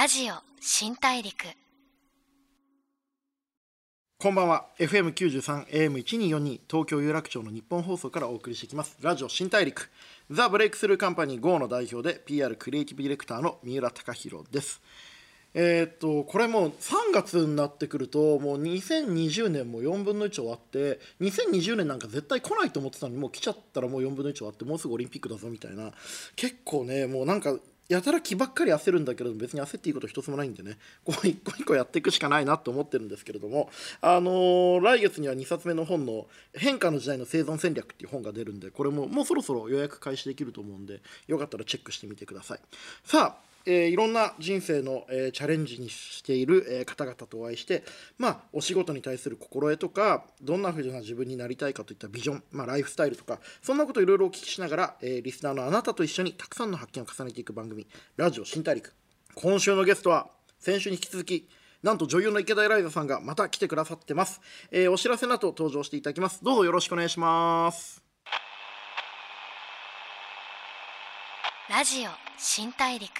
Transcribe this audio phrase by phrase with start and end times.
[0.00, 1.44] ラジオ新大陸。
[4.16, 4.66] こんばんは。
[4.78, 8.96] FM93 AM1242 東京有楽町の日本放送からお送りしてきます。
[9.00, 9.90] ラジオ新大陸。
[10.30, 14.80] ザ・ブレイクスルーカンパニー GO の代表で PR クリエイティブディレクターの三浦貴大です。
[15.52, 25.90] えーっとこれもう3月になってくるともう2020年も4分の1終わって2020年なんか絶対来ないと思ってたのにもう来ちゃったらもう4分の1終わってもうすぐオリンピックだぞみたいな。
[26.36, 27.56] 結構ねもうなんか
[27.88, 30.76] やたら気ばっかり焦るんだけれど別に焦っていいこと一つもないんでね。
[31.04, 33.70] こう一個一個やっていくしかないなと思ってるんですけれども。
[34.02, 42.60] あのー来月には2冊目の本の「変化の時代の生存戦略」っていう本が出るんでこれももうそろそろ予約開始できると思うんでよかったらチェックしてみてください。
[43.04, 47.84] さあえーいろんな人生の、えーチャレンジにしている、えー方々とお会いして、
[48.16, 58.94] まあ、お仕事に対する心得とかどんなふうな自分になりたいかといったビジョン、まあ、ライフスタイルとかそんなことをいろいろお聞きしながら、えーリスナーのあなたと一緒にたくさんの発見を重ねていく番組「ラジオ新大陸」
[59.36, 61.48] 今週のゲストは先週に引き続き
[61.82, 64.40] なんと女優の池田エライザさんがまた来てくださってます、
[64.70, 66.42] えーお知らせの後登場していただきます。
[66.42, 68.02] どうぞよろしくお願いします。
[71.70, 73.10] ラジオ新大陸。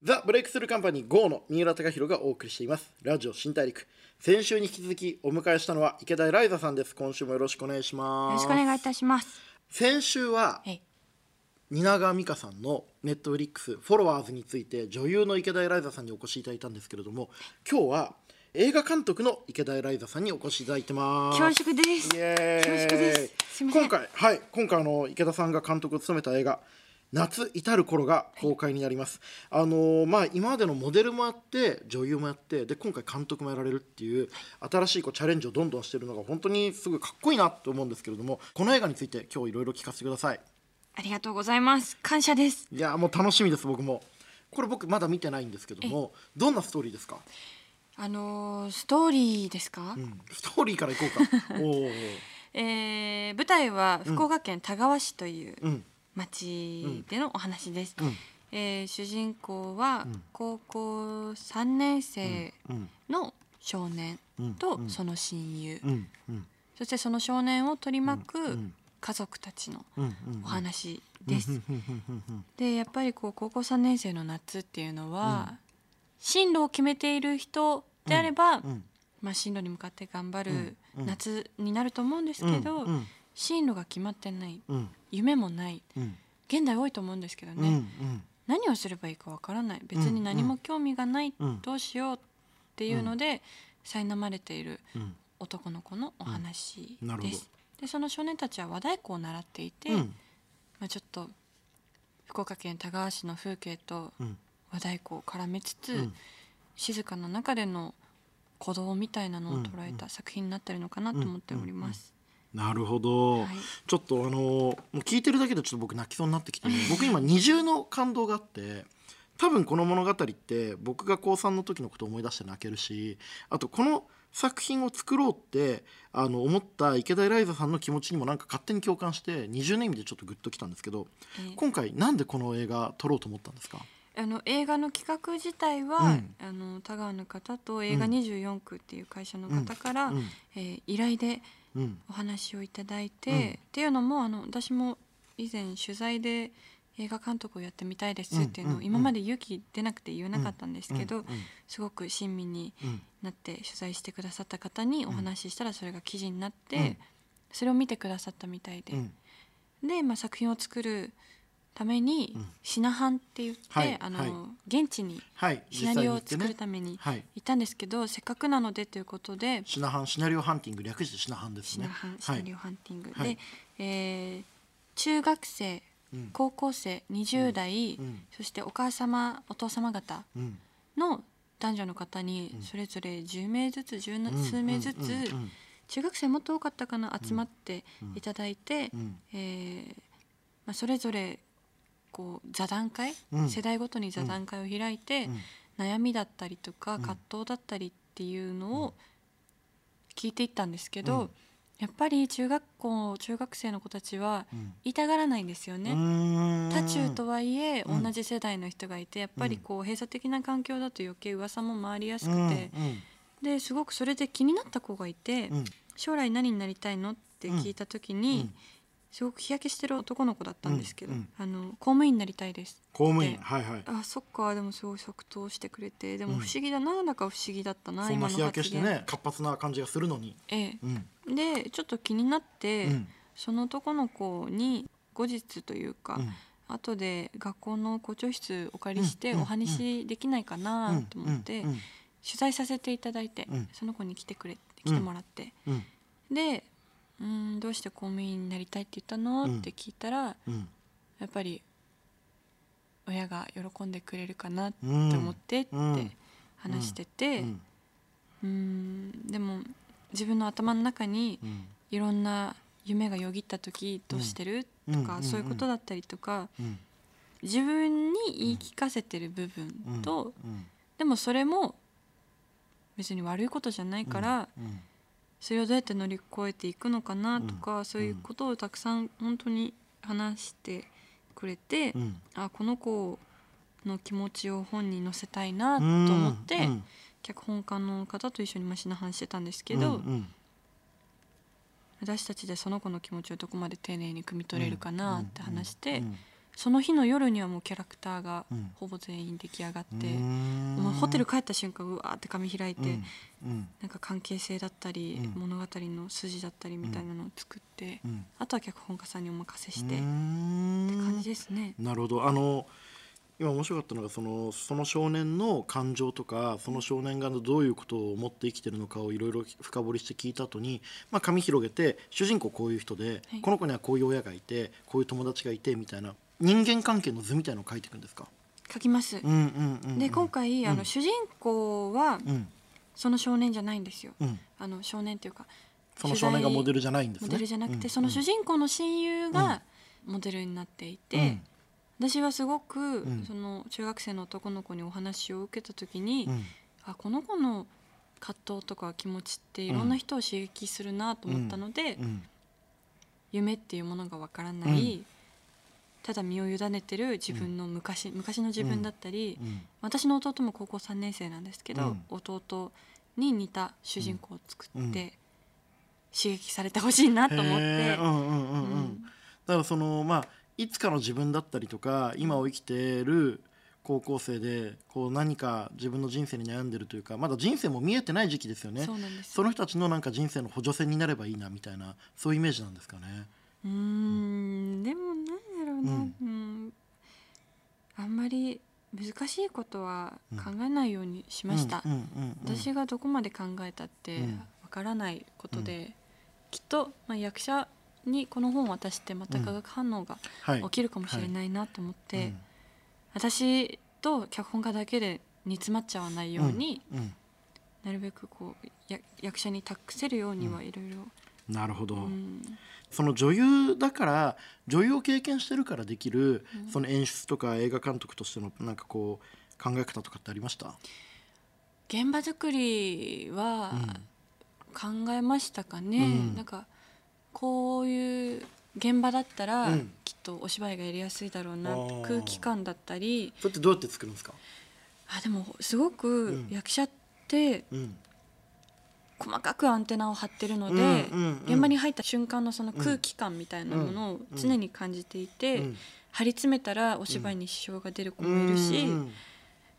[0.00, 2.88] ザ・ブレイクスルーカンパニー GO の三浦貴大がお送りしています。
[3.02, 3.84] ラジオ新大陸。
[4.20, 6.94] 先週に引き続きお迎えしたのは池田エライザさんです。
[6.94, 8.46] 今週もよろしくお願いしよます。
[8.46, 9.26] ろしくお願いいたします。
[9.70, 10.80] 先週ははい。
[11.72, 17.28] 蜷川美香さんのネットフリックスフォロワーズについて女優の池田エライザさんにお越しいただいたんですけれども
[17.68, 18.14] 今日は
[18.54, 21.40] 映画監督の池田エライザさんにお越しいただいてます。
[21.40, 22.08] 恐縮です。
[22.08, 23.34] 恐縮です。
[23.56, 23.82] すいません。
[23.82, 24.40] 今回はい。
[24.52, 26.60] 今回あの池田さんが監督を務めた映画
[27.12, 29.20] 夏至る頃が公開になります、
[29.50, 34.28] あのーまあ今までのモデルもやって女優もやってで今回監督もやられるっていう
[34.60, 40.40] 新しいこうチャレンジをどんどんしてるのが本当にすごいかっこいいなと思うんですけれどもこの映画について今日いろいろ聞かせてください。
[40.96, 41.96] ありがとうございます。
[42.02, 42.66] 感謝です。
[42.72, 44.02] いやもう楽しみです僕も。
[44.50, 47.18] これ僕まだ見てないんですけどもどんなストーリーですか、
[47.96, 49.94] あのーストーリーですか？
[49.96, 51.10] うん、ストーリーからいこう
[51.48, 51.54] か。
[51.62, 51.90] おお
[52.54, 55.84] えー舞台は福岡県田川市といううん
[56.18, 57.94] 町でのお話です。
[58.00, 58.12] うん。
[58.50, 60.22] えー主人公はん。
[60.32, 64.54] 高校三年生うんの少年うん。
[64.54, 65.80] とその親友、
[66.76, 68.74] そしてその少年を取り巻うくん。
[69.00, 69.84] 家族たちの
[70.42, 71.60] お話です。
[72.56, 75.54] でやっぱりこう高校3年生の夏っていうのは、
[76.18, 78.84] 進路を決めている人であれば、うん。
[79.20, 82.86] まあ、進路に向かって頑張る夏になると思うんですけど、
[83.38, 84.60] 進路が決まってない。
[84.68, 84.88] うん。
[85.12, 85.80] 夢もない。
[85.96, 86.16] うん。
[86.48, 87.84] 現代多いと思うんですけどうんね、
[88.48, 89.82] 何をすればいいかわからない。
[89.86, 91.60] 別に何も興味がない、うん。
[91.62, 92.18] どうしようっ
[92.74, 93.40] ていうので
[93.84, 95.14] 苛まれているうん。
[95.38, 97.48] 男の子のお話です。
[97.80, 100.14] でその少年たちは和太鼓を習っていて、うん。
[100.80, 101.30] まあ、ちょっと
[102.26, 104.36] 福岡県田川市の風景とうん。
[104.72, 106.14] 和太鼓を絡めつつ、うん。
[106.74, 107.94] 静かな中での
[108.58, 112.17] 鼓動みたいなのを捉えた作品になってるのかなと思っております。
[112.54, 113.48] なるほど、はい。
[113.86, 118.84] ちょっとあのもう聞いてるだけでちょっと僕泣きそうになってきて、 僕今二重の感動があって
[119.36, 123.18] 多分この物語って僕が高3の時のことを思い出して泣けるし
[123.50, 131.06] あとこの作品を作ろうってあの思った池田エライザさんの気持ちにもなんか勝手に共感して二重の意味でちょっとグッときたんですけど、
[131.38, 133.78] えー今回なんでこの映画撮ろうと思ったんですか？
[134.16, 136.34] あの映画の企画自体は、うん。
[136.40, 140.28] あの田川の方と映画24区っていう会社の方から、うん。
[140.56, 141.42] えー依頼でうん
[142.08, 143.50] お話をいただいて、うん。
[143.50, 144.98] っていうのもあの私も
[145.36, 146.50] 以前取材で
[146.98, 151.24] 映画監督をやってみたいですっていうのを今まで勇気出なくて言えなかったんですけど、
[151.68, 156.96] すごく親身にうんなって取材してくださった方にお話ししたらそれが記事になって、うん。
[157.52, 159.12] それを見てくださったみたいで、うん。
[159.86, 161.12] で、まあ、作品を作る
[161.78, 162.46] ためにうん。
[162.62, 164.30] シナハンって言って、はいあのはい。
[164.66, 167.24] 現地にはいシナリオを作るためにはい。
[167.36, 171.84] 行ったんですけど、せっかくなのでということでシナハンシナリオハンティング略してシナハンですね。
[171.84, 173.36] シナハンシナリオハンティング、はい。
[173.36, 173.38] で、
[173.78, 174.44] えー
[174.96, 175.82] 中学生
[176.12, 176.30] うん。
[176.32, 178.22] 高校生20代、うん。
[178.36, 180.58] そしてお母様お父様方うん。
[180.96, 181.22] の
[181.60, 185.28] 男女の方にそれぞれ10名ずつ十数名ずつ、
[185.88, 187.84] 中学生もっと多かったかな集まって
[188.14, 189.16] いただいて、うん。
[189.32, 189.96] えー
[190.66, 191.38] まあ、それぞれ
[192.18, 193.48] こう座談会、うん。
[193.48, 195.26] 世代ごとに座談会を開いて、
[195.78, 195.84] うん。
[195.84, 198.94] 悩みだったりとか葛藤だったりっていうのを
[200.16, 201.30] 聞いていったんですけど、うん。
[201.78, 204.74] やっぱり中学校中学生の子たちはうん。
[204.82, 205.94] 言いたがらないんですよね。
[205.94, 208.02] ね多中とはいえうん。
[208.02, 212.50] 同じ世代の人がいてやっぱりこう閉鎖的な環境だと余計噂も回りやすくうん。
[212.50, 212.70] て、
[213.40, 215.64] ですごくそれで気になった子がいて、うん。
[215.94, 217.12] 将来何になりたいの？
[217.12, 218.50] って聞いた時に、
[219.10, 221.28] すごく日焼けしてる男の子だったんですけど、うんうん。
[221.38, 222.82] あの公務員になりたいです。
[222.92, 223.32] 公務員。
[223.32, 223.82] ではいはい。
[223.86, 226.40] あそっかでもすごい即答してくれてでもうん。
[226.40, 230.36] 不思議だ、なんだか不思議だったなそんな今の日焼けしてね活発な感じがするのに。
[230.48, 231.06] えうん。
[231.30, 233.08] え、でちょっと気になって、うん。
[233.34, 236.34] その男の子に後日というか、うん。
[236.68, 239.42] 後で学校の校長室お借りしてうん。
[239.42, 241.70] お話できないかなと思ってうん。
[241.70, 241.78] うん。
[242.22, 243.68] 取材させていただいて、うん。
[243.72, 245.82] その子に来てくれ来てもらって、うん。
[246.30, 246.62] で
[247.20, 249.58] 「うんどうして公務員になりたいって言ったの?」うん。
[249.58, 250.68] って聞いたらうん。
[251.18, 251.62] やっぱり
[253.06, 255.12] 親が喜んでくれるかなってうん。
[255.16, 256.12] 思ってってうん。
[256.58, 257.60] 話しててうん。
[258.42, 259.60] うんでも
[260.12, 261.66] 自分の頭の中にうん。
[261.90, 262.54] いろんな
[262.84, 264.66] 夢がよぎった時どうしてる？
[264.86, 265.02] うん。
[265.02, 266.78] とかそういうことだったりとかうん。
[267.42, 270.66] 自分に言い聞かせてる部分とうん。
[270.98, 271.74] でもそれも
[272.96, 274.80] 別に悪いことじゃないからうん
[275.40, 280.84] それをどうやって乗り越えていくのかなとうかそういうことをたくさん本当に話して
[281.34, 282.20] くれてうん。
[282.34, 283.18] あこの子
[283.86, 286.84] の気持ちを本に載せたいなと思ってうん
[287.20, 290.26] 脚本家の方と一緒にマシな話してたんですけどうん
[292.00, 296.16] 私たちでその子の気持ちをどこまで丁寧に汲み取れるかなって話してうん
[296.58, 298.72] その日の夜にはもうキャラクターがうん。
[298.74, 300.74] ほぼ全員出来上がっうてん。
[300.74, 303.04] もうホテル帰った瞬間うわーって紙開いてうん。
[303.46, 303.68] うん。
[303.80, 305.40] なんか関係性だったりうん。
[305.40, 308.26] 物語の筋だったりみたいなのを作ってうん。
[308.40, 311.74] あとは脚本家さんにお任せしてうってん感じですね。
[311.78, 312.24] なるほど。
[312.26, 312.66] あの
[313.38, 323.40] 今面白かったのがそのその少年の感情とかその少年がどういうことを思って生きてるのかをいろいろ深掘りして聞いた後に、まあ、紙広げて主人公こういう人で、はい。
[323.42, 328.28] この子にはこういう親がいてこういう友達がいてみたいな人間関係の図みたいのを書いていくんですか、
[328.72, 329.18] 書きます。
[329.18, 330.78] うんうんうんうん、で今回あうん。
[330.78, 332.48] の主人公はうん。
[332.94, 334.12] その少年じゃないんですよ。
[334.20, 335.46] うん、あの少年っていうか
[335.96, 337.28] その少年がモデルルじゃないんですね。
[337.28, 337.90] モデルじゃなくてうん。
[337.90, 339.62] その主人公の親友が
[340.04, 341.38] モデルになっていて
[342.00, 343.24] 私はすごくん。
[343.26, 346.32] その中学生の男の子にお話を受けた時にうん。
[346.32, 346.44] うん
[346.84, 347.66] あこの子の
[348.18, 352.22] 葛藤とか気持ちっていろんな人を刺激するなと思ったので、うん。
[353.30, 355.06] 夢っていうものがわからない、うん
[356.08, 359.60] ただ身を委ねてる自分の昔、昔の自分だったり、うん。
[359.82, 362.02] 私の弟も高校3年生なんですけど、うん。
[362.08, 362.72] 弟
[363.18, 364.92] に似た主人公を作って、うん。
[366.10, 373.42] 刺激されてほしいなと思って、だからそのまあいつかの自分だったりとか今を生きてる
[373.82, 378.86] 高校生でこう何か自分の人生に悩んでるというかまだ人生も見えてない時期ですよね。
[378.86, 379.32] そうなんです。
[379.32, 383.26] その人たちのなんか人生の補助線になればいいなみたいなそういうイメージなんですかね。
[383.64, 384.82] うーん。
[384.82, 385.07] でも
[385.82, 386.28] なんだろうん。
[386.28, 386.30] う
[386.68, 386.72] ん。
[387.96, 388.60] あんまり
[388.94, 391.82] 難しいことは考えないようにしました、
[392.44, 394.42] 私がどこまで考えたってうん。
[394.62, 395.94] わからないことで、
[396.50, 397.68] きっと、まあ、役者
[398.04, 400.62] にこの本を渡してまた化学反応がはい。
[400.62, 402.38] 起きるかもしれないなと思って、うん
[403.14, 407.12] 私と脚本家だけで煮詰まっちゃわないように、うん。
[407.84, 411.08] なるべくこうや役者に託せるようにはいろいろ
[411.48, 412.42] なるほど、うん。
[412.90, 416.70] その女優だから女優を経験してるからできる、うん。
[416.70, 420.74] その演出とか映画監督としてのなんかこう考え方とかってありました、
[421.88, 423.72] 現場作りは
[424.74, 426.00] 考えましたかね、う
[426.32, 426.36] ん。
[426.36, 426.66] なんか
[427.32, 428.42] こういう
[428.76, 429.90] 現場だったら、うん。
[430.04, 431.70] きっとお芝居がやりやすいだろうな
[432.06, 433.32] 空気感だったり。
[433.38, 434.34] それってどうやって作るんですか、
[435.08, 436.48] あでもすごくうん。
[436.50, 436.90] 役者っ
[437.26, 437.96] てうん
[439.18, 441.42] 細かくアンテナを張ってるので、うんうんうん。
[441.46, 445.76] 現場に入った瞬間のその空気感みたいなものを常に感じていて、うん。
[446.12, 449.12] 張り詰めたらお芝居に支障が出る子もいるし、うん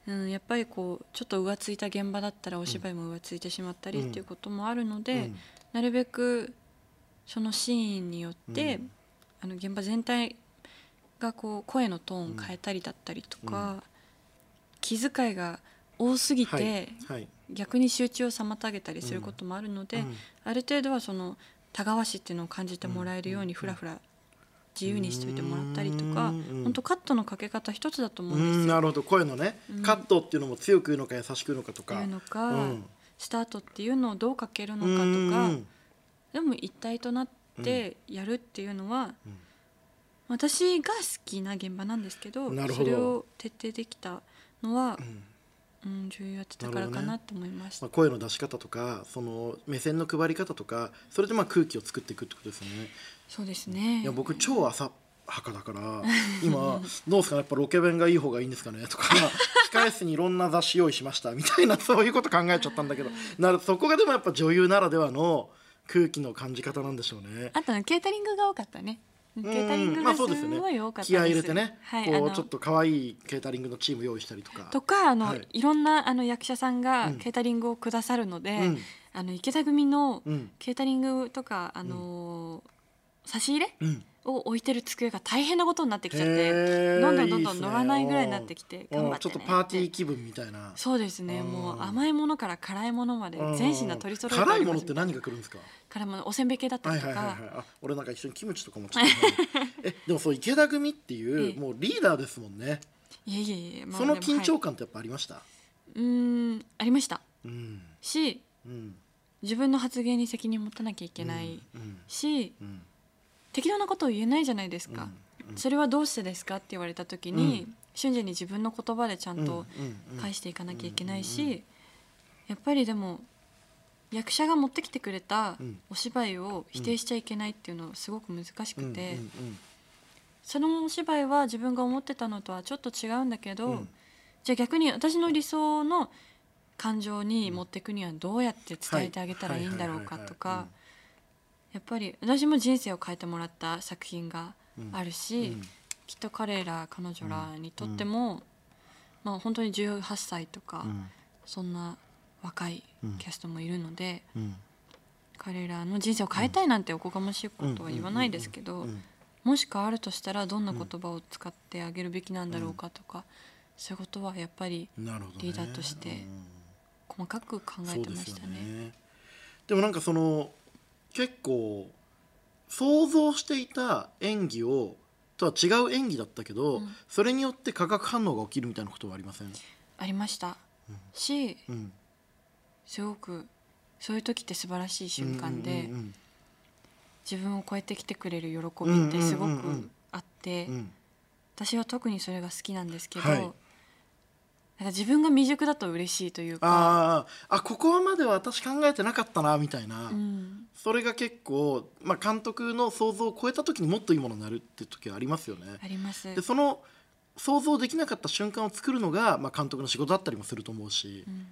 [0.07, 5.35] うん、やっぱりこうちょっと浮ついた現場だったらお芝居も浮ついてしまったりっていうこともあるので、うん。
[5.73, 6.53] なるべく
[7.25, 8.91] そのシーンによって、うん。
[9.41, 10.35] あの現場全体
[11.19, 13.83] がこう声のトーンを変えたりだったりとか、
[14.81, 15.59] 気遣いが
[15.97, 20.15] 多すぎて、はいはい逆に集中を妨げたりすることもあるので、うん
[20.45, 21.37] ある程度はその
[21.73, 23.99] 田川市っていうのを感じてもらえるようにふらふら
[24.79, 28.63] 自由にしといてもらったりとかうん本当カットのかけ方一つだと思ううんですよ。
[28.65, 29.03] んなるほど。
[29.03, 29.83] 声のね、うん。
[29.83, 32.85] カットっていうのも強く言うのか優しく言うのかとかうのか、うん
[33.17, 35.67] スタートっていうのをどうかけるのかとか、うん
[36.31, 37.27] でも一体となっ
[37.63, 39.13] てやるっていうのは、
[40.27, 42.49] 私が好きな現場なんですけど。
[42.49, 44.21] それを徹底できた
[44.61, 45.23] のはう、ん
[45.85, 47.85] うん、女優やってたからかなって思いました。
[47.85, 52.87] まあ、声の出し方とかその目線の配り方とかそれでまあ空気を作っていくってことですよね。
[53.27, 54.91] そうですねいや僕超浅
[55.27, 56.01] はかだから
[56.43, 59.03] 今 どうですかねやっぱロケ弁がいい方がいいんですかねとか
[59.71, 65.49] 控え室にいろんな雑誌用意しましたみたいなそういうこと考えちゃったんだけどなるそこがでもやっぱ女優ならではの
[65.87, 67.51] 空気の感じ方なんでしょうね。
[67.53, 68.99] あとねケータリングが多かったね
[69.43, 74.63] ケータリングがすごい多かったです、気合い入れてね、はい、こうちょっと可愛いケータリングのチーム用意したりとか。
[74.71, 75.47] とかあの、はい。
[75.51, 77.17] い、ろんなあの役者さんがうん。
[77.17, 78.77] ケータリングをくださるので、うん。
[79.13, 80.51] あの池田組のうん。
[80.59, 82.69] ケータリングとか、あのー
[83.25, 89.33] 差し入れうんを置いてる机が大変なことになってきちゃっへてーどんどんどんどん乗らないぐらいになってきて頑張ってね。
[89.33, 90.71] ちょっとパーティー気分みたいな。
[90.75, 91.39] そうですね。
[91.39, 91.47] うん。
[91.51, 93.57] もう甘いものから辛いものまでうん。
[93.57, 94.45] 全品が取り揃えて。
[94.45, 95.57] 辛いものって何が来るんですか？
[95.89, 99.05] 辛いものおせんべい系だったはいりとか、はいはいはいあ俺なんか一緒にキムチとかもちょっ
[99.51, 101.59] とね えでもそう池田組っていう、ええ。
[101.59, 102.79] もうリーダーですもんね、
[103.25, 105.41] いえいえいえ、まあその緊張感ってやっぱありました、
[105.95, 107.21] うーんありました。
[107.45, 107.81] うん。
[108.01, 108.95] しうん。
[109.41, 111.97] 自分の発言に責任持たなきゃいけないうん。
[112.07, 112.81] し、うん
[113.59, 115.13] 適当なことを言えないじゃないですか、うん
[115.55, 117.75] それはどうしてですかって言われた時に、うん。
[117.95, 119.65] 瞬時に自分の言葉でちゃんと
[120.21, 121.63] 返していかなきゃいけないし、
[122.47, 123.19] やっぱりでも
[124.11, 125.79] 役者が持ってきてくれたうん。
[125.89, 129.17] お芝居を否定しちゃいけないっていうのはすごく難しくて、
[130.43, 133.89] そのお芝居は自分が思ってたのとはちょっと違うんだけど、うん。
[134.43, 136.11] じゃあ逆に私の理想の
[136.77, 140.67] 感情に持っていくにはどうやって伝えてあげたらいいんだろうかとか
[141.73, 144.53] やっぱり私も人生を変えてもらった作品が
[144.91, 145.61] あるし、うん。
[146.07, 148.41] きっと彼ら彼女らにとっても、
[149.23, 151.07] まあ本当に18歳とか、うん。
[151.45, 151.97] そんな
[152.41, 152.83] 若い
[153.19, 154.55] キャストもいるので、うん。
[155.37, 159.03] 彼らの人生を変えたいなんておこがましいことは言わないですけど、うん。
[159.43, 163.23] もし変わるとしたらどんな言葉を使ってあげるべきなんだろうかとか、
[163.77, 166.43] そういうことはやっぱりリーダーとしてうん。
[167.09, 168.93] 細かく考えてましたね。
[169.67, 170.51] でもなんかその
[171.13, 171.89] 結構
[172.67, 174.95] 想像していた演技を
[175.37, 176.95] とは違う演技だったけど、うん。
[177.07, 179.51] それによって化学反応が起きるみたいなことはありません、
[179.97, 180.57] ありました、
[181.13, 181.91] しうん、
[182.85, 183.47] すごく
[183.99, 186.13] そういう時って素晴らしい瞬間で、うんうん
[187.29, 190.75] 自分を超えてきてくれる喜びってすごうんうんうんうんくあって、うん。
[190.75, 190.91] うん
[191.55, 193.51] 私は特にそれが好きなんですけど、はい
[194.79, 205.65] なんか自分が未熟だと嬉しいというか、あーあここまでは私考えてなかったなみたいな、うん、それが結構、まあ、監督の想像を超えた時にもっといいものになるって時はありますよね。
[205.83, 206.33] あります。
[206.33, 206.41] で。
[206.41, 206.79] その
[207.35, 211.45] 想像できなかった瞬間を作るのが、まあ、監督の仕事だったりもすると思うし、うん。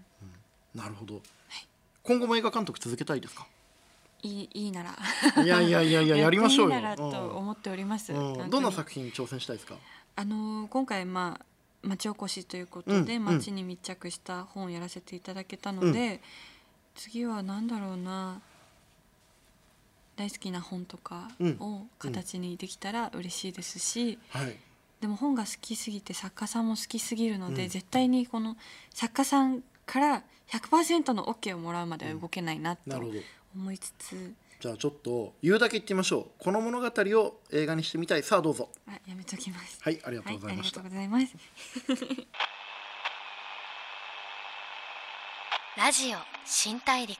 [0.81, 1.21] なるほど、
[2.03, 3.45] 今後も映画監督続けたいですか？
[4.23, 5.43] いいいいなら。
[5.43, 6.75] いやいやいやいや やりましょうよ。
[6.75, 7.07] いいならと
[7.37, 8.13] 思っております。
[8.13, 9.75] どんな作品に挑戦したいですか？
[10.15, 11.45] あのー今回まあ
[11.83, 16.21] 町おこしということで、うん町に密着した本をやらせていただけたので、
[16.95, 18.41] 次は何だろうな
[20.15, 21.29] 大好きな本とか
[21.59, 24.55] を形にできたら嬉しいですし、はい。
[24.99, 27.69] でも本が好きすぎて作家さんも好きすぎるので、うん。
[27.69, 28.57] 絶対にこの
[28.89, 33.01] 作家さんから100%の OK をもらうまでは動けないなと
[33.55, 36.43] 思いつつ、じゃあちょっと言うだけ言ってみましょう。
[36.43, 38.23] この物語を映画にしてみたい。
[38.23, 38.69] さあどうぞ。
[38.87, 39.77] あやめときます。
[39.81, 41.35] はいありがとはい、ありがうございました、とうございます。
[45.77, 47.17] ラジオ新大陸。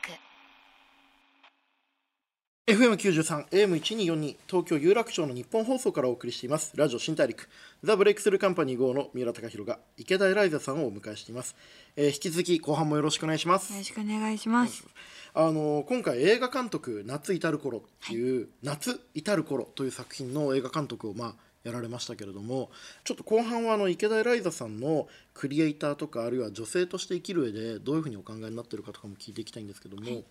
[2.68, 6.76] FM93 AM1242 東京有楽町の日本放送からお送りしています。
[6.76, 7.48] ラジオ新大陸。
[7.84, 11.56] ザ・ブレイクスルーカンパニー GO の三浦貴大が池田エライザさんをお迎えしています、
[11.96, 13.72] えー引き続き後半もよろしくお願いします。
[13.72, 14.86] よろしくお願いします。
[15.40, 22.72] あの今回映画監督「夏至る頃」っていう「夏至る頃」という作品の映画監督をまあやられましたけれども
[23.04, 30.24] ちょっと後半はあの池田エライザさんのクリエイターとかあるいは女性として生きる上でどういうふうにお考えになってるかとかも聞いていきたいんですけども、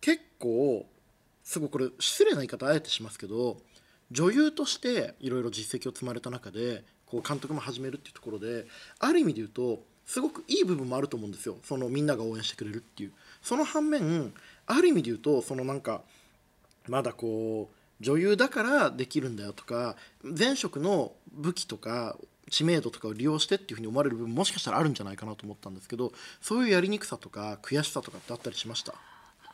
[0.00, 0.88] 結構
[1.42, 3.58] すごいこれ失礼な言い方あえてしますけど
[4.12, 8.64] 女優としていろいろ実績を積まれた中でこう監督も始めるっていうところで
[8.98, 11.58] ある意味で言うとすごくいい部分もあると思うんですよ。
[11.64, 13.12] そのみんなが応援してくれるっていう。
[13.42, 14.32] その反面
[14.66, 16.02] ある意味で言うとそのなんか
[16.88, 22.16] まだこう女優だからできるんだよとか前職の武器とか
[22.50, 28.92] 知名度とかを利用してっていうふうに思われる部分もしかしたらあるんじゃないかなと思ったんですけどそういうやりにくさとか悔しさとかってあったりしました？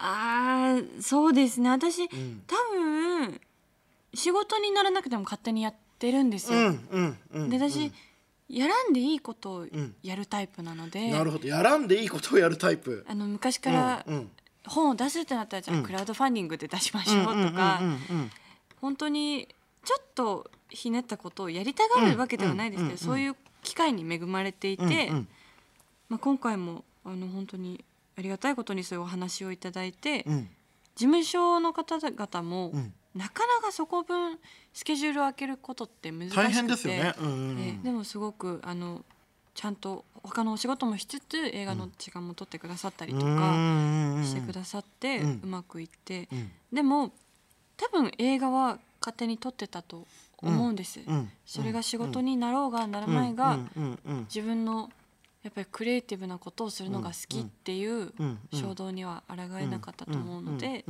[0.02, 1.68] ああ、そうですね。
[1.68, 2.42] 私、ん。
[2.46, 3.38] 多分
[4.14, 6.58] 仕事にならなくても勝手にやってるんですよ。
[6.58, 7.92] うんうんうんで私、
[8.48, 9.94] やらんでいいことをん。
[10.02, 11.46] やるタイプなので、なるほど。
[11.46, 13.04] やらんでいいことをやるタイプ。
[13.06, 14.30] あの昔からうんうん
[14.66, 15.82] 本を出すってなったらじゃあうん。
[15.82, 17.80] クラウドファンディングで出しましょうとか、
[18.80, 19.48] 本当に
[19.84, 25.10] ちょっとひねったことをやりたがるわけではないですけど、うんそういう機会に恵まれていて、
[26.08, 27.84] まあ、今回もあの本当に
[28.16, 30.48] ありがたいことにそういうお話をいただいて、うん。
[30.96, 32.92] 事務所の方々も、うん。
[33.14, 34.38] なかなかそこ分
[34.72, 37.80] スケジュールを空けることって難しくて大変ですよね。
[37.82, 39.04] でもすごくあの
[39.60, 43.54] ちゃんと他のお仕事もしつつ映画の時間も取ってくださったりとか
[44.24, 46.50] してくださって、うまくいって、うん。
[46.72, 47.12] でも
[47.76, 50.06] 多分映画は勝手に取ってたと
[50.38, 51.30] 思うんです、うん。
[51.44, 53.58] それが仕事になろうがならないが、
[54.34, 54.88] 自分の
[55.42, 58.14] やっぱりクリエイティブなことをするのが好きっていう
[58.54, 60.86] 衝動には抗えなかったと思うので、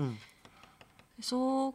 [1.20, 1.72] そっ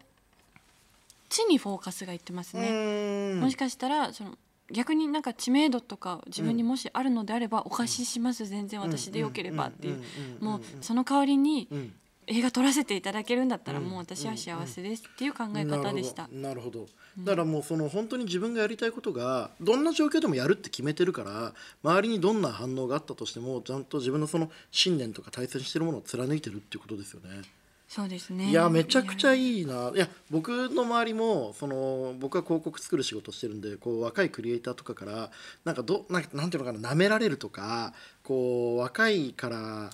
[1.27, 2.69] ちにフォーカスがいってますね。
[2.69, 3.39] うん。
[3.41, 4.37] もしかしたらその
[4.71, 10.03] 逆になんか知名度とか自分にもしあるのであればお貸しします全然私でよければっていう
[10.39, 11.93] もうその代わりにうん
[12.27, 16.27] 映画撮らせていただけるんだったらうんもう私は幸せですっていう考え方でした。
[16.31, 21.53] なるほどなるほどだからもうその本当に自分がやりたいことがどんな状況でもやるって決めてるから
[21.83, 27.43] 周りにどんな反応があったとしてもちゃんと自分のその信念とか大切にしてるものを貫いてるっていうことですよね。
[27.87, 28.49] そうですね。
[28.49, 29.61] いやめちゃくちゃい。
[29.61, 35.31] いないや僕の周りもその僕は広告作る仕事してるんでこう若いクリエイターとかから
[35.63, 39.89] なんかどなんなんていうのかな舐められるとかこう若いから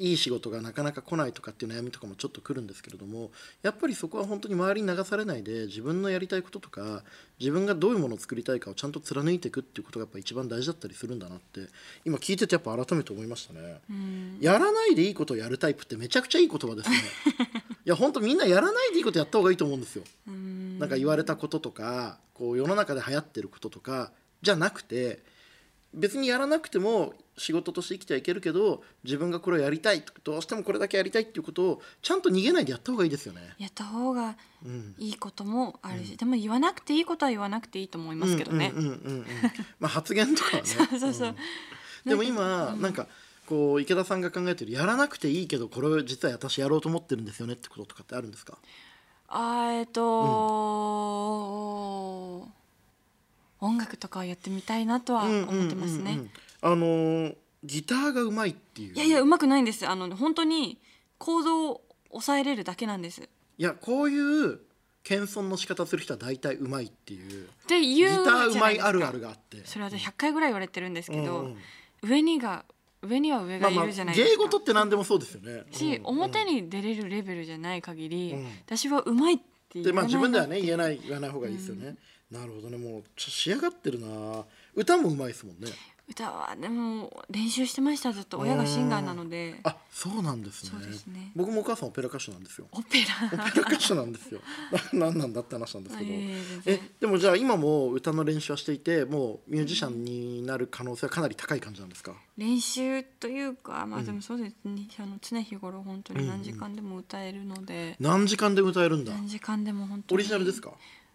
[0.00, 3.30] いい仕事がなかなか来ないとかっていう悩みとかもちょっと来るんですけれども
[3.62, 7.02] やっぱりそこは本当に周りに流されないで自分のやりたいこととか
[7.38, 11.66] 自分がどういうものを作りたいかをちゃんと貫いていくっていうことがやっぱ一番大事だったりするんだなって
[12.06, 13.80] 今聞いててやっぱ改めて思いましたね。
[13.90, 14.38] うん。
[14.40, 16.96] やらないでいいことをやるタイプってめちゃくちゃいい言葉ですね。
[17.84, 20.04] いや本当みんなやらないでいいことやった方がいいと思うんですよ。
[20.28, 20.78] うん。
[20.78, 25.22] なんか言われたこととかこう世の中で流行ってることとかじゃなくて
[25.92, 33.54] 別にやらなくても仕事として生きてはいけるけど自分がこれをやりたいどうしてもこれだけやりたいっていうことをちゃんと逃げないでやった方がいいですよね。
[33.58, 34.94] やった方がうん。
[34.98, 38.72] いいこともあるし、でも言わなくていいことは言わなくていいと思いますけどね。
[38.74, 39.26] うんうんうんうんうん。
[39.80, 40.68] まあ発言とかはね。
[40.68, 41.34] そうそうそう。
[42.04, 43.06] でも今なんか
[43.46, 48.58] こう池田さんが考えてるやらなくていいけどこれを実は私やろうと思ってるんですよねってこととかってあるんですか？
[49.28, 50.00] あーえっと、
[53.60, 56.02] 音楽とかをやってみたいなとは思ってますね。
[56.02, 56.30] うんうんうんうん
[56.62, 58.94] あのーギターがうまいっていう。
[58.94, 59.86] いやいやうまくないんです。
[59.86, 60.78] あの本当に
[61.18, 63.22] 行動を抑えれるだけなんです。
[63.22, 63.24] っ
[63.58, 64.60] いやこういう
[65.02, 67.48] 謙遜の仕方する人は大体うまいっていう。
[67.66, 69.64] てギターうまいあるあるがあって。
[69.66, 71.56] それは100回ぐらい言われてるんですけど、うんうん。
[72.02, 72.64] 上にが
[73.02, 74.38] 上には上がいまあまあるじゃないですか。
[74.38, 75.64] 芸事って何でもそうですよね。
[75.70, 78.46] し、うん表に出れるレベルじゃない限り、うん。
[78.66, 79.44] 私はうまいって
[79.74, 81.96] 言でまあ自分ではね言えない言わない方がいいですよね、
[82.30, 82.78] なるほどね。
[82.78, 84.44] もうちょ仕上がってるな。
[84.74, 85.70] 歌もうまいですもんね
[86.10, 88.12] 歌はでも練習してました。
[88.12, 89.60] ずっと親がシンガーなので。
[89.62, 90.70] あそうなんですね。
[90.72, 91.30] そうですね。
[91.36, 92.66] 僕もお母さんオペラ歌手なんですよ。
[92.72, 92.98] オペ
[93.32, 94.40] オラペラ歌手なんですよ。
[94.92, 96.14] ななんだって話なんですけど、い
[96.66, 102.14] えでもじゃあ今も歌の練習はしていてもうミュージシャンになる可能性はかなり高い感じなんですか？
[102.36, 109.12] 練習というかまあでもそうですね、あの常日頃本当に何時間でも歌えるので、何時間で歌えるんだ。
[109.12, 110.18] 何時間でも本当に。
[110.18, 110.72] オリジナルですか？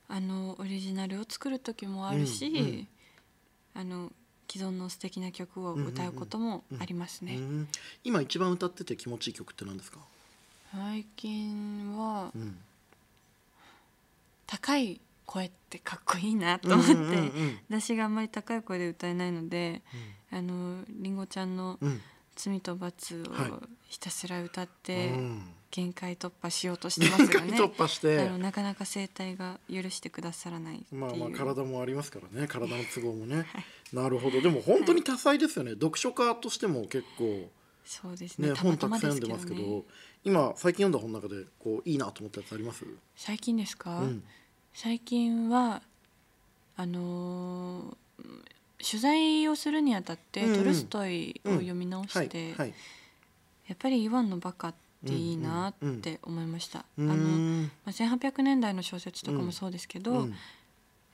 [0.08, 2.88] あのオリジナルを作る時もあるし、うんうん。
[3.74, 4.12] あの
[4.48, 7.68] 既存の素敵な曲を歌うこともありますね、うん
[8.04, 10.00] 今一番歌ってて気持ちいい曲って何ですか、
[10.72, 12.58] 最近はうん、
[14.48, 19.82] 高い声ってかっこいいなと思って、うんうんうん私があんまり高い声で歌えないので、
[20.32, 22.02] あのりんごちゃんのうん
[22.36, 23.52] 「罪と罰」はい。
[23.52, 25.44] をひたすら歌ってうん
[25.76, 27.58] 限界突破しようとしてますよね。
[27.60, 28.22] 突破して。
[28.22, 30.86] あのなかなか声帯が許してくださらない。
[30.94, 32.48] まあまあ体もありますからね。
[32.48, 33.46] 体の都合もね、
[33.92, 34.40] なるほど。
[34.40, 37.52] でも本当に多彩ですよね、読書家としても結構
[37.84, 38.50] そうですね。
[38.50, 39.84] ね本たくさん読んでますけどね。
[40.24, 42.86] 今最近読んだ本の中でこういいなと思ったやつあります？
[43.18, 44.00] 最近ですか？
[44.00, 44.24] うん。
[44.74, 45.82] 最近は
[46.78, 47.96] あのー
[48.88, 50.58] 取材をするにあたって、うんうん。
[50.60, 52.56] トルストイを読み直して、はい。
[52.58, 52.74] はい。
[53.68, 54.74] やっぱりイワンのバカっ
[55.06, 56.80] ていいなって思いました。
[56.80, 60.30] あのまあ、1800年代の小説とかもそうですけど、うん。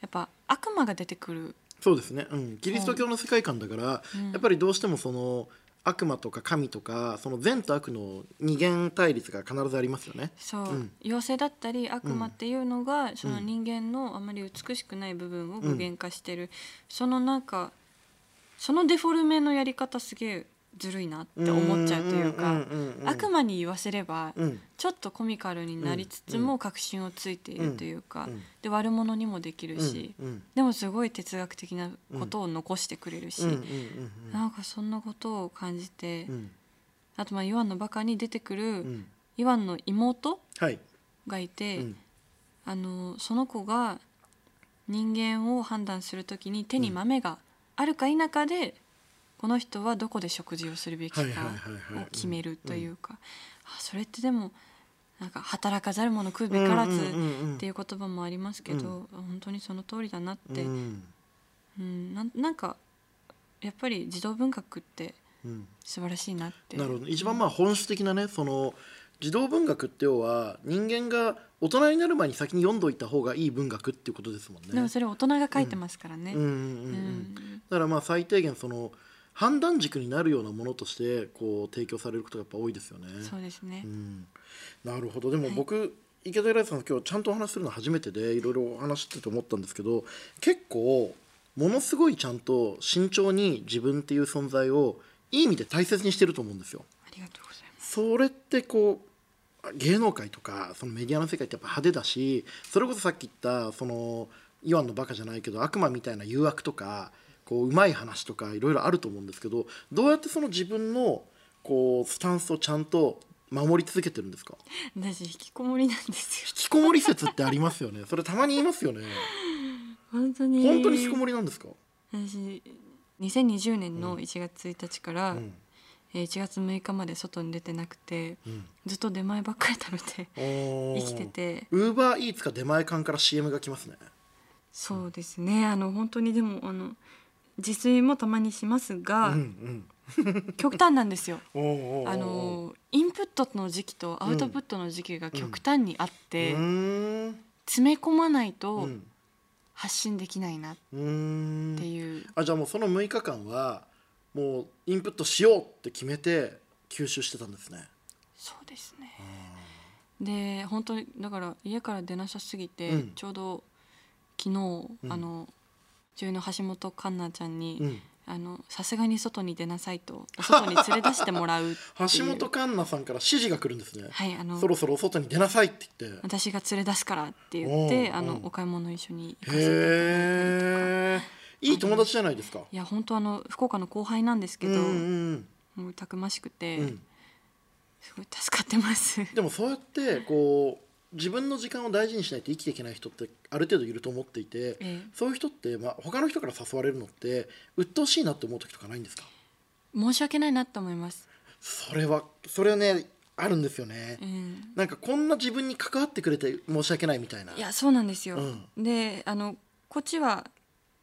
[0.02, 1.56] やっぱ悪魔が出てくる。
[1.80, 4.32] そうですね、うん、キリスト教の世界観だから、うん。
[4.32, 5.48] やっぱりどうしてもその
[5.84, 10.32] 悪魔とか神とかその善と悪の二元対立が必ずありますよね。
[10.38, 10.92] そう、うん。
[11.04, 16.50] 妖精だったり悪魔っていうのが、その人間のあまり美しくない部分を具現化してる、
[16.88, 17.72] そのなんか
[18.58, 20.46] そのデフォルメのやり方すげえ
[20.78, 22.66] ずるいなって思っちゃうというか、
[23.06, 24.60] 悪魔に言わせれば、うん。
[24.78, 28.42] ちょっとコミカルになりつつも確信をついているというか、うん。
[28.62, 30.16] で悪者にもできるし、
[30.56, 33.44] でもすごい哲学的なことを残してくれるし、
[34.32, 36.28] なんかそんなことを感じて、
[37.18, 39.06] あとまあイワンのバカに出てくる、うん。
[39.38, 40.80] イワンの妹はい、
[41.28, 41.96] がいて、うん。
[42.66, 44.00] あのその子が
[44.88, 47.38] 人間を判断するときに手に豆が
[47.76, 48.76] あるか否かで、
[49.42, 51.26] この人はどこで食事をするべきかを
[52.12, 53.18] 決めるというか、
[53.66, 54.52] あそれってでも
[55.20, 57.56] なんか働かざる者食うべからずうんうんうんうん。
[57.56, 61.04] っていう言葉もありますけど、本当にその通りだなって、ううん。
[61.80, 62.76] んなんなんか
[63.62, 65.68] やっぱり児童文学ってうん。
[65.84, 66.78] 素晴らしいなって。
[66.78, 67.08] なるほど。
[67.08, 68.76] 一番まあ本質的なねその
[69.20, 74.70] 児童文学って要は人間が大人になる前に先に読んどいた方がいい文学っていうことですもんね。
[74.72, 77.62] でもそれ大人が書いてますからね、うんうんうんううんん。
[77.70, 78.92] だからまあ最低限その
[79.34, 83.08] 判断軸になるようなものとしてこう提供されることがやっぱ多いですよね。
[83.24, 84.28] そうですね、うん、
[84.84, 85.32] なるほど。
[85.32, 90.04] でも僕、池田ライさん今日ちゃんとお話しするの初めてでいろいろお話してて思ったんですけど
[90.40, 91.16] 結構
[91.56, 94.98] ものすごいちゃんと慎重に自分っていう存在を
[95.32, 96.86] いい意味で大切にしてると思うんですよ。
[97.06, 97.92] ありがとうございます。
[97.92, 99.02] それってこ
[99.64, 104.28] う芸能界とかそのメディアの世界ってやっぱ派手だしそれこそさっき言ったその
[104.64, 107.12] イワンのバカじゃないけど悪魔みたいな誘惑とか
[107.52, 111.22] こううまい話とかいろいろあると思うんですけどどうやってその自分の
[111.64, 114.56] こうスタンスをちゃんと守り続けてるんですか？
[114.98, 116.48] 私引きこもりなんですよ。
[116.48, 118.04] 引きこもり説ってありますよね。
[118.08, 119.02] それたまに言いますよね。
[120.14, 120.64] 本当に。
[120.66, 121.68] 本当に引きこもりなんですか、
[122.14, 122.62] 私
[123.20, 125.54] 2020年の1月1日から、うん。
[126.14, 128.66] えー1月6日まで外に出てなくてうん。
[128.86, 131.68] ずっと出前ばっかり食べて生生きてて。
[131.72, 133.98] ウーバーイーツか出前館から CM が来ますね。
[134.72, 135.66] そうですね。
[135.66, 136.96] あの本当にでもあの
[137.66, 139.86] 自炊もたまにしますが、うん
[140.58, 141.40] 極端なんですよ。
[141.56, 147.40] うんおーおーおーあのインプットの時期とアウトプットの時期が極端にあって、うーん。
[147.66, 149.08] 詰め込まないとうん。
[149.74, 153.84] 発信できないなっていう、あじゃあもうその6日間は
[154.34, 157.88] もうインプットしようって決めて吸収してたんですね。
[158.38, 159.12] そうですね。
[160.20, 163.12] で本当にだから家から出なさすぎて、うん。
[163.16, 163.64] ちょうど
[164.38, 165.12] 昨日、うん。
[165.14, 165.48] あの
[166.16, 174.08] 女優の橋本環奈ちゃんに、うん、あのさすがに外に出なさいとお外に連れ出してもらう 橋本環奈さんから指示が来るんですね。
[174.12, 176.20] はいあのそろそろお外に出なさいって言って。
[176.24, 181.42] 私が連れ出すからって言ってあのお買い物一緒に行かせていただいたりとか。
[181.64, 182.62] いい友達じゃないですか。
[182.72, 187.02] いや本当あの福岡の後輩なんですけど、うんうんもうたくましくて、うん。
[188.02, 189.24] すごい助かってます。
[189.34, 199.24] でもそうやってこう自分の時間を大事にしないと生きていけない人ってある程度いると思っていて、ええそういう人ってまあ他の人から誘われるのって鬱陶しいなって思う時とかないんですか？
[199.94, 201.28] 申し訳ないなと思います。
[201.60, 204.18] それはそれはねあるんですよね。
[204.22, 207.54] うん、なんかこんな自分に関わってくれて申し訳ないみたいな。
[207.54, 208.38] いやそうなんですよ。
[208.38, 209.56] うであの
[209.90, 210.48] こっちは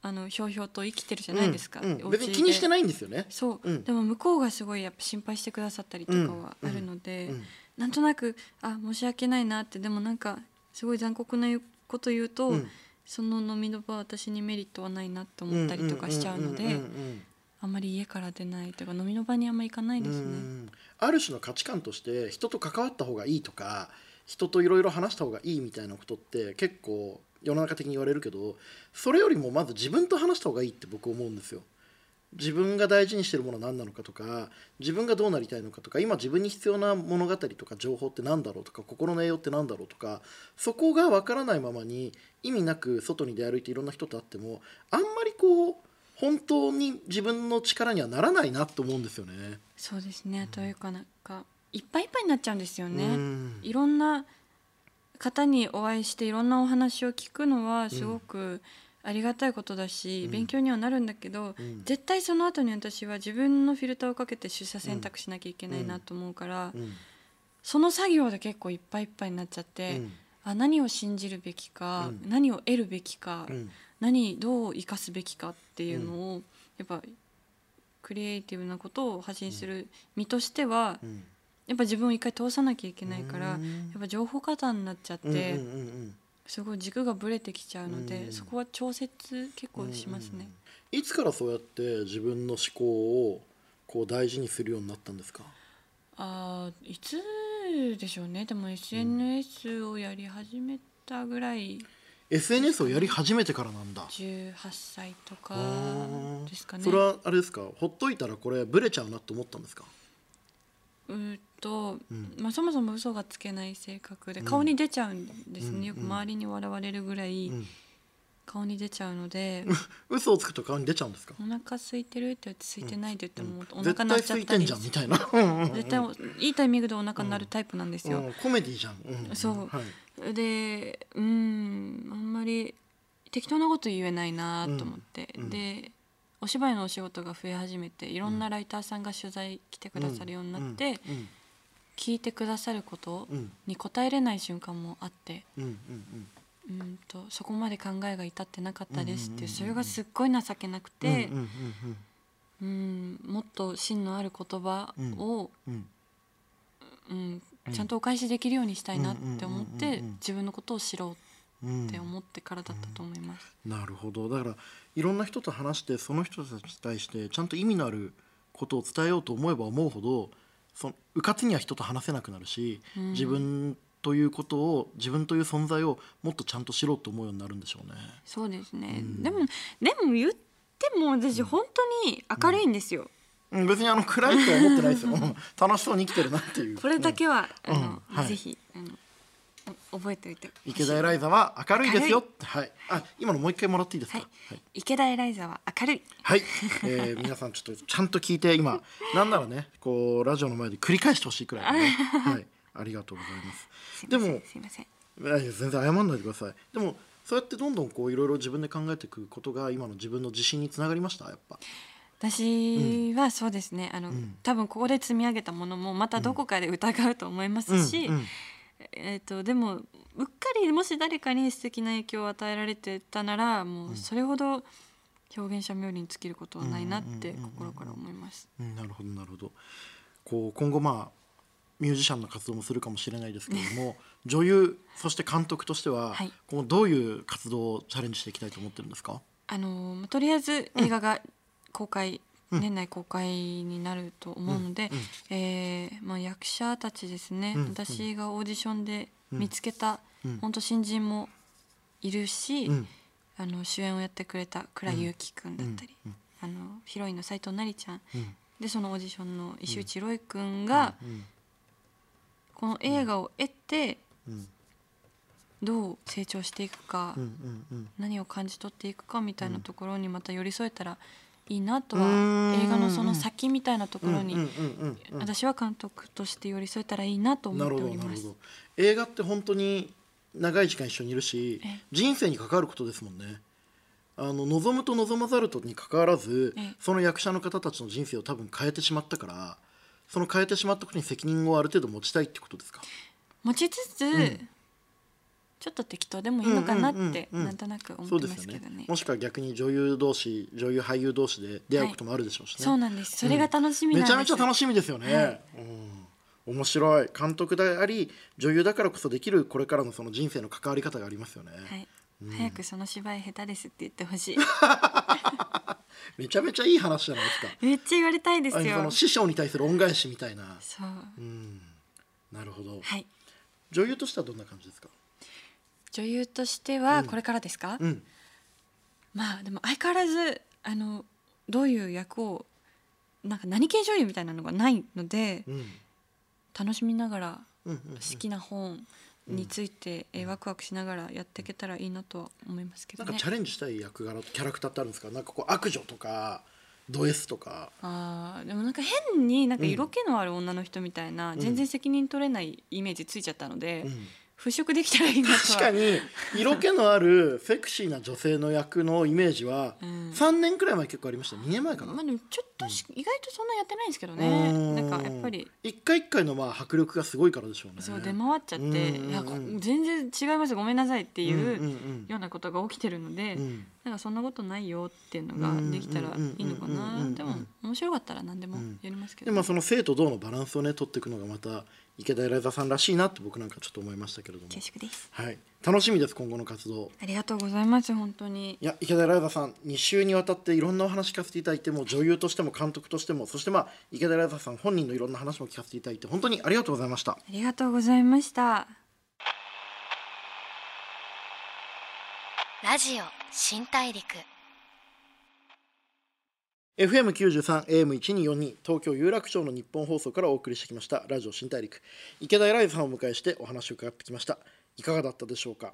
[0.00, 1.80] あのひょうひょうと生きてるじゃないですか。
[1.82, 2.68] うんうん別に気にしてい。
[2.70, 3.26] ないんですよね。
[3.28, 7.44] そう、うんでも向こうがすごいやっぱ心配してくださったりとかはあるので、うん
[7.76, 10.40] なんとなくあ申し訳ないなってでもなんか
[10.72, 11.48] すごい残酷な
[11.88, 12.68] こと言うと、うん
[13.08, 16.78] その飲みの場は私にメリットはないなって思ったりとかしちゃうので
[17.62, 20.68] あんまり家から出ないというか飲みの場にあんまり行かないですね。
[20.98, 23.88] ある種の価値観として人と関わった方がいいとか
[24.26, 28.56] 人といろいろ話した方がいいみたいなことって結構世の中的に言われるけど
[28.92, 31.62] それよりもまず自分と話した方がいいって僕思うんですよ。
[32.32, 40.20] 自分が大事にしてるものは何なのかとか自分がどうなりたいのかとか今自分に必要な物語とか情報って何だろうとか心の栄養って何だろうとか
[40.56, 42.12] そこが分からないままに
[42.42, 44.60] 意味なく外に出歩いていろんな人と会っても
[44.90, 45.74] あんまりこう
[46.16, 49.60] 本当に自分の力にはならないなと思うんですよね。
[49.76, 53.04] そうですね、というかなんかいっぱいいっぱいになっちゃうんですよね。
[53.04, 54.24] うんいろんな
[55.18, 58.60] 方にお会いしていろんなお話を聞くのはすごく
[59.08, 60.30] ありがたいことだし、うん。
[60.30, 61.82] 勉強にはなるんだけど、うん。
[61.86, 66.92] 絶対その後に私は自分のフィルターをかけて取捨選択しなきゃいけないなと思うから、うん。
[67.62, 70.12] その作業で結構いっぱいいっぱいになっちゃって、うん。
[70.44, 72.30] あ何を信じるべきか、うん。
[72.30, 73.70] 何を得るべきか、うん。
[74.00, 76.42] 何どう生かすべきかっていうのを、
[76.76, 77.00] やっぱ
[78.02, 81.24] クリエイティブなことを発信する身としては、うん。
[81.66, 83.88] やっぱ自分を一回通さなきゃいけないから、うん。
[83.90, 86.14] やっぱ情報過多になっちゃって、うんうんうん
[86.48, 90.48] すごい軸がぶれてきちゃうので、うんそこは調節結構しますね。
[90.90, 92.84] いつからそうやって自分の思考
[93.30, 93.40] を
[93.86, 95.42] こう大事にするようになったんですか？
[96.16, 97.16] あーいつ
[97.98, 101.78] でしょうねでも SNS をやり始めたぐらい
[102.30, 104.02] SNS をやり始めてからなんだ。
[104.08, 105.54] 18歳とか
[106.48, 106.84] ですかね。
[106.84, 107.62] それはあれですか？
[107.76, 109.84] ほっといたらこれブレちゃうなと思ったんですか？
[111.08, 112.34] うーっと、うん。
[112.38, 114.46] まあ、そもそも嘘がつけない性格でうん。
[114.46, 115.84] 顔に出ちゃうんですね、うん。
[115.84, 117.66] よく周りに笑われるぐらいうん。
[118.46, 119.66] 顔に出ちゃうので、
[120.08, 121.34] 嘘をつくと顔に出ちゃうんですか？
[121.38, 125.28] お腹空いてるって言って空いてないって言っても、お腹鳴っちゃったり空いてんじゃんみたいな。
[125.30, 125.42] うん。
[125.42, 126.00] うんうん絶対
[126.38, 128.20] いいタイミングでお腹鳴るタイプなんですよ。
[128.20, 128.32] うん。
[128.32, 128.96] コメディじゃん。
[129.28, 129.36] うん。
[129.36, 129.66] そう。
[129.68, 129.82] は
[130.30, 130.32] い。
[130.32, 132.74] でうんあんまり
[133.30, 135.92] 適当なこと言えないなと思って、で
[136.40, 141.28] お芝居のお仕事が増え始めていろんなライターさんが取材来てくださるようになって、うん
[141.98, 143.50] 聞いてくださることうん。
[143.66, 145.44] に答えれない瞬間もあって。
[145.58, 146.26] うんうん
[146.70, 146.98] うん。
[147.08, 151.30] とそこまで考えが至ってなかったですってそれがすっごい情けなくうんて
[152.60, 155.86] うんもっと芯のある言葉を、うん
[157.72, 161.16] ちゃんとお返しできるようにしたいなって思って自分のことを知ろ
[161.62, 163.56] ううんって思ってからだったと思います。
[163.64, 164.28] なるほど。
[164.28, 164.56] だから
[164.94, 168.12] いろんな人と話してその人たちに対してちゃんと意味のある
[168.52, 170.30] ことを伝えようと思えば思うほど
[170.78, 173.10] そのうかつには人と話せなくなるし、うん。
[173.10, 177.94] 自分ということを自分という存在をもっとちゃんと知ろうと思うようになるんでしょうね。
[178.24, 179.22] そうですね、うん。
[179.24, 183.10] でもでも言っても私本当に明るいんですよ、
[183.50, 185.14] うん、別にあの暗いとは思ってないですよ。
[185.14, 185.36] うん。
[185.60, 186.78] 楽しそうに生きてるなっていう。
[186.78, 187.74] これだけは、うん。
[187.74, 188.28] あの、うんはい。
[188.28, 188.88] ぜひあのお
[189.90, 190.50] 覚えておいて。
[190.66, 192.24] 池田エライザは明るいですよ。
[192.42, 192.72] はい。
[192.88, 194.18] あ今のもう一回もらっていいですか？
[194.18, 196.02] はい、池田エライザは明るい。
[196.22, 196.42] はい、
[196.84, 198.80] えー皆さんちょっとちゃんと聞いて今
[199.14, 201.88] なんならねこうラジオの前で繰り返してほしいくらいでね、
[202.24, 204.08] はい、ありがとうございます。
[204.08, 204.86] でもすいません。
[205.20, 206.54] 全然謝んないでください。
[206.72, 211.26] でもそうやってどんどんこういろいろ自分で考えていくことが今の自分の自信につながりました？
[211.28, 211.58] やっぱ。
[212.20, 213.90] 私はそうですね。
[213.92, 214.36] あの、ん。
[214.42, 218.26] 多分ここで積み上げたものもまたどこかで疑うと思いますし、うんうん
[218.92, 219.86] えー、とでもう
[220.22, 224.64] っかりもし誰かに素敵な影響を与えられてたならもうそれほど
[225.36, 228.48] 表現者冥利に尽きることはないなって心から思います。
[228.60, 229.52] うん、なるほどなるほど。
[230.24, 231.18] こう今後まあ
[231.80, 236.32] ミュージシャンの活動もするかもしれないですけれども女優そして監督としては、はい。
[236.48, 239.20] 今後どういう活動をチャレンジしていきたいと思ってるんですか？
[239.46, 241.20] あのまあとりあえず映画が
[241.72, 245.02] 公開、うん年内公開になると思うので、うんうん。
[245.30, 250.38] えーまあ、役者たちですね、うん私がオーディションで見つけた、うん。
[250.38, 251.28] 本当新人も
[252.00, 252.88] いるし、うん。
[253.36, 258.00] あの主演をやってくれた倉優樹くんだったり、うんあのヒロインの斉藤成ちゃん。
[258.14, 258.34] うん。
[258.60, 261.24] でそのオーディションの石内ロイくんが、うん
[262.54, 264.48] この映画を得てうん。
[265.60, 267.88] どう成長していくか、うんうんうん。
[267.98, 270.98] 何を感じ取っていくかみたいなところにまた寄り添えたら
[271.48, 274.36] いいなとは、映画のその先みたいなところに、
[275.12, 278.26] 私は監督として寄り添えたらいいなと思っております。
[278.76, 279.92] 映画って本当に
[280.34, 281.80] 長い時間一緒にいるしええ。
[281.90, 283.40] 人生に関わることですもんね。
[284.16, 286.74] あの望むと望まざるとに関わらずええ。
[286.78, 289.56] その役者の方たちの人生を多分変えてしまったから
[290.08, 292.82] その変えてしまったことに責任をある程度持ちたいってことですか？
[293.42, 294.48] 持ちつつ、ん
[295.60, 298.64] ちょっと適当でもいいのかなってうんうんうんうんなんとなく思ってますすけどね。
[298.66, 303.16] よねもしくは逆に女優同士女優俳優同士で出会うこともあるでしょうしね、そうなんです。
[303.16, 304.10] それが楽しみなんです。
[304.12, 305.40] めちゃめちゃ楽しみですよね、はい
[306.46, 311.88] うん、面白い監督であり女優だからこそできるこれからのその人生の関わり方がありますよね、はい。
[312.36, 314.36] 早くその芝居下手ですって言ってほしい。
[316.16, 318.90] めちゃめちゃいい話じゃないですかめっちゃ言われたいですあのそよの。
[318.90, 320.86] 師匠に対する恩返しみたいなそう。
[321.18, 321.60] うん
[322.32, 323.06] なるほど、はい。
[323.70, 324.88] 女優としてはどんな感じですか？
[325.98, 327.76] 女優としてはこれからですか？
[327.80, 328.02] うん。
[329.14, 331.04] まあでも相変わらずあの
[331.48, 332.46] どういう役を
[333.24, 335.66] なんか何系女優みたいなのがないのでうん。
[336.56, 338.86] 楽しみながらうんうん好きな本
[339.26, 343.06] について、えーワクワクしながらやっていけたらいいなとは思いますけどね。
[343.10, 343.26] なんかチ。
[343.28, 345.10] ャレンジしたい役柄キャラクターってあるんですか？
[345.10, 346.42] なんかこう悪女とか
[346.88, 347.70] ド S とか。
[347.82, 351.40] あーでもなんか変になんか色気のある女の人みたいな、ん。
[351.40, 354.06] 全然責任取れないイメージついちゃったので、うん
[354.38, 356.00] 払拭できたらいいな確かに
[356.36, 359.88] 色気のあるセクシーな女性の役のイメージはうん。
[360.12, 361.36] 3年くらい前結構ありました。
[361.36, 364.74] 2年前かな、まあでもちょっとし、意外とそんなやってないんですけどうねん。
[364.76, 365.50] なんかやっぱり。
[365.62, 367.82] 一回一回のまあ迫力がすごいからでしょうね。
[367.82, 368.74] そう出回っちゃって、うん。
[368.74, 370.54] うんうんいやこ全然違います。
[370.54, 372.06] ごめんなさいっていうんうんううん。
[372.08, 373.66] ようなことが起きてるので、うん。
[373.84, 381.64] なんかそんなことないよっていうのができたらいいのかうんうんうんうんうんなでも面白かったら何でもやりますけど、でまあその生と動のバランスをね取っていくのがまた
[381.98, 384.48] 池田エライザさんらしいなって僕なんかちょっと思いましたけれども。
[384.48, 385.08] 恐縮です。
[385.10, 385.38] はい。
[385.64, 386.92] 楽しみです今後の活動。
[387.02, 388.56] ありがとうございます本当に。
[388.60, 397.12] いや池田エライザさん2週にわたっていろんなお話聞かせていただいても女優としても監督としてもそしてまあ池田エライザさん本人のいろんな話も聞かせていただいて本当にありがとうございました。
[397.12, 398.68] ありがとうございました。
[402.62, 404.04] ラジオ新大陸
[406.78, 411.82] FM93 AM1242 東京有楽町の日本放送からお送りしてきましたラジオ新大陸。
[412.20, 414.38] 池田エライさんをお迎えしてお話を伺ってきました。
[414.76, 415.72] いかがだったでしょうか？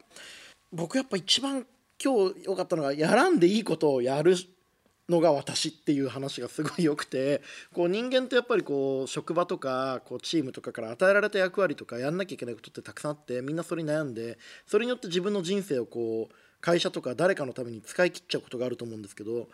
[0.72, 1.66] 僕やっぱ一番
[2.02, 4.34] 今日良かったのがやらんでいいことをやる
[5.10, 7.42] のが私っていう話がすごい良くて
[7.74, 19.48] こう人間ってやっぱりこう職場とかこうチームとかから与えられた役割とかやんなきゃいけないことってたくさんあってみんなそれに悩んでそれによって自分の人生をこう会社とか誰かのために使い切っちゃうことがあると思うんですけど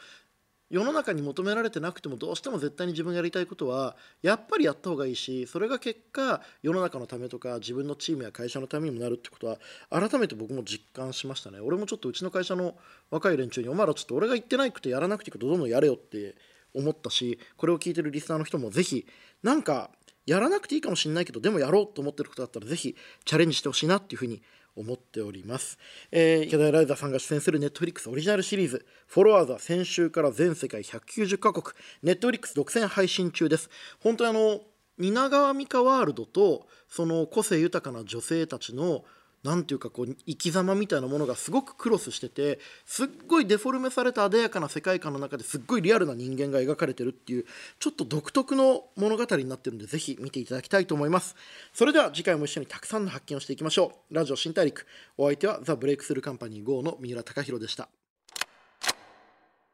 [0.70, 9.59] 世の中に求められてなくてもどうしても絶対に自分がやりたいことはやっぱりやった方がいいしそれが結果世の中のためとか自分のチームや会社のためにもなるってことは
[9.90, 11.59] 改めて僕も実感しましたね。
[11.61, 12.76] 俺もちょっとうちの会社の
[13.11, 16.37] 若い連中にお前らちょっと俺が言ってないくてやらなくていいことどんどんやれよって
[16.72, 19.06] 思ったしこれを聞いてるリスナーの人もぜひ
[19.42, 19.90] なんか
[20.26, 24.42] やらなくていいかもしれないけどでもやろうと思ってることだったらぜひチャレンジしてほしいなっていうふうに
[24.76, 25.78] 思っております、
[26.11, 33.70] えー、池田ライザーさんが出演するネットフリックスオリジナルシリーズ「フォロワーズ」は先週から全世界190カ国ネットフリックス独占配信中です。
[34.00, 34.61] 本当にあの
[34.98, 39.04] 蜷川美香ワールドとその個性豊かな女性たちの
[39.42, 47.46] なんていうかこう生き様みたいなものがすごくクロスしててすっごいデフォルメされた艶やかな世界観の中ですっごいリアルな人間が描かれてるっていう
[47.79, 51.37] ちょっと独特の物語になってるんでぜひ見ていただきたいと思います。
[51.72, 54.14] それでは次回も一緒にたくさんの発見をしていきましょう。
[54.14, 54.87] ラジオ新大陸。
[55.16, 57.88] お相手はザ・ブレイクスルーカンパニー GO の三浦貴大でした。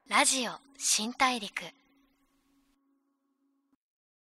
[0.09, 1.86] ラジオ新大陸。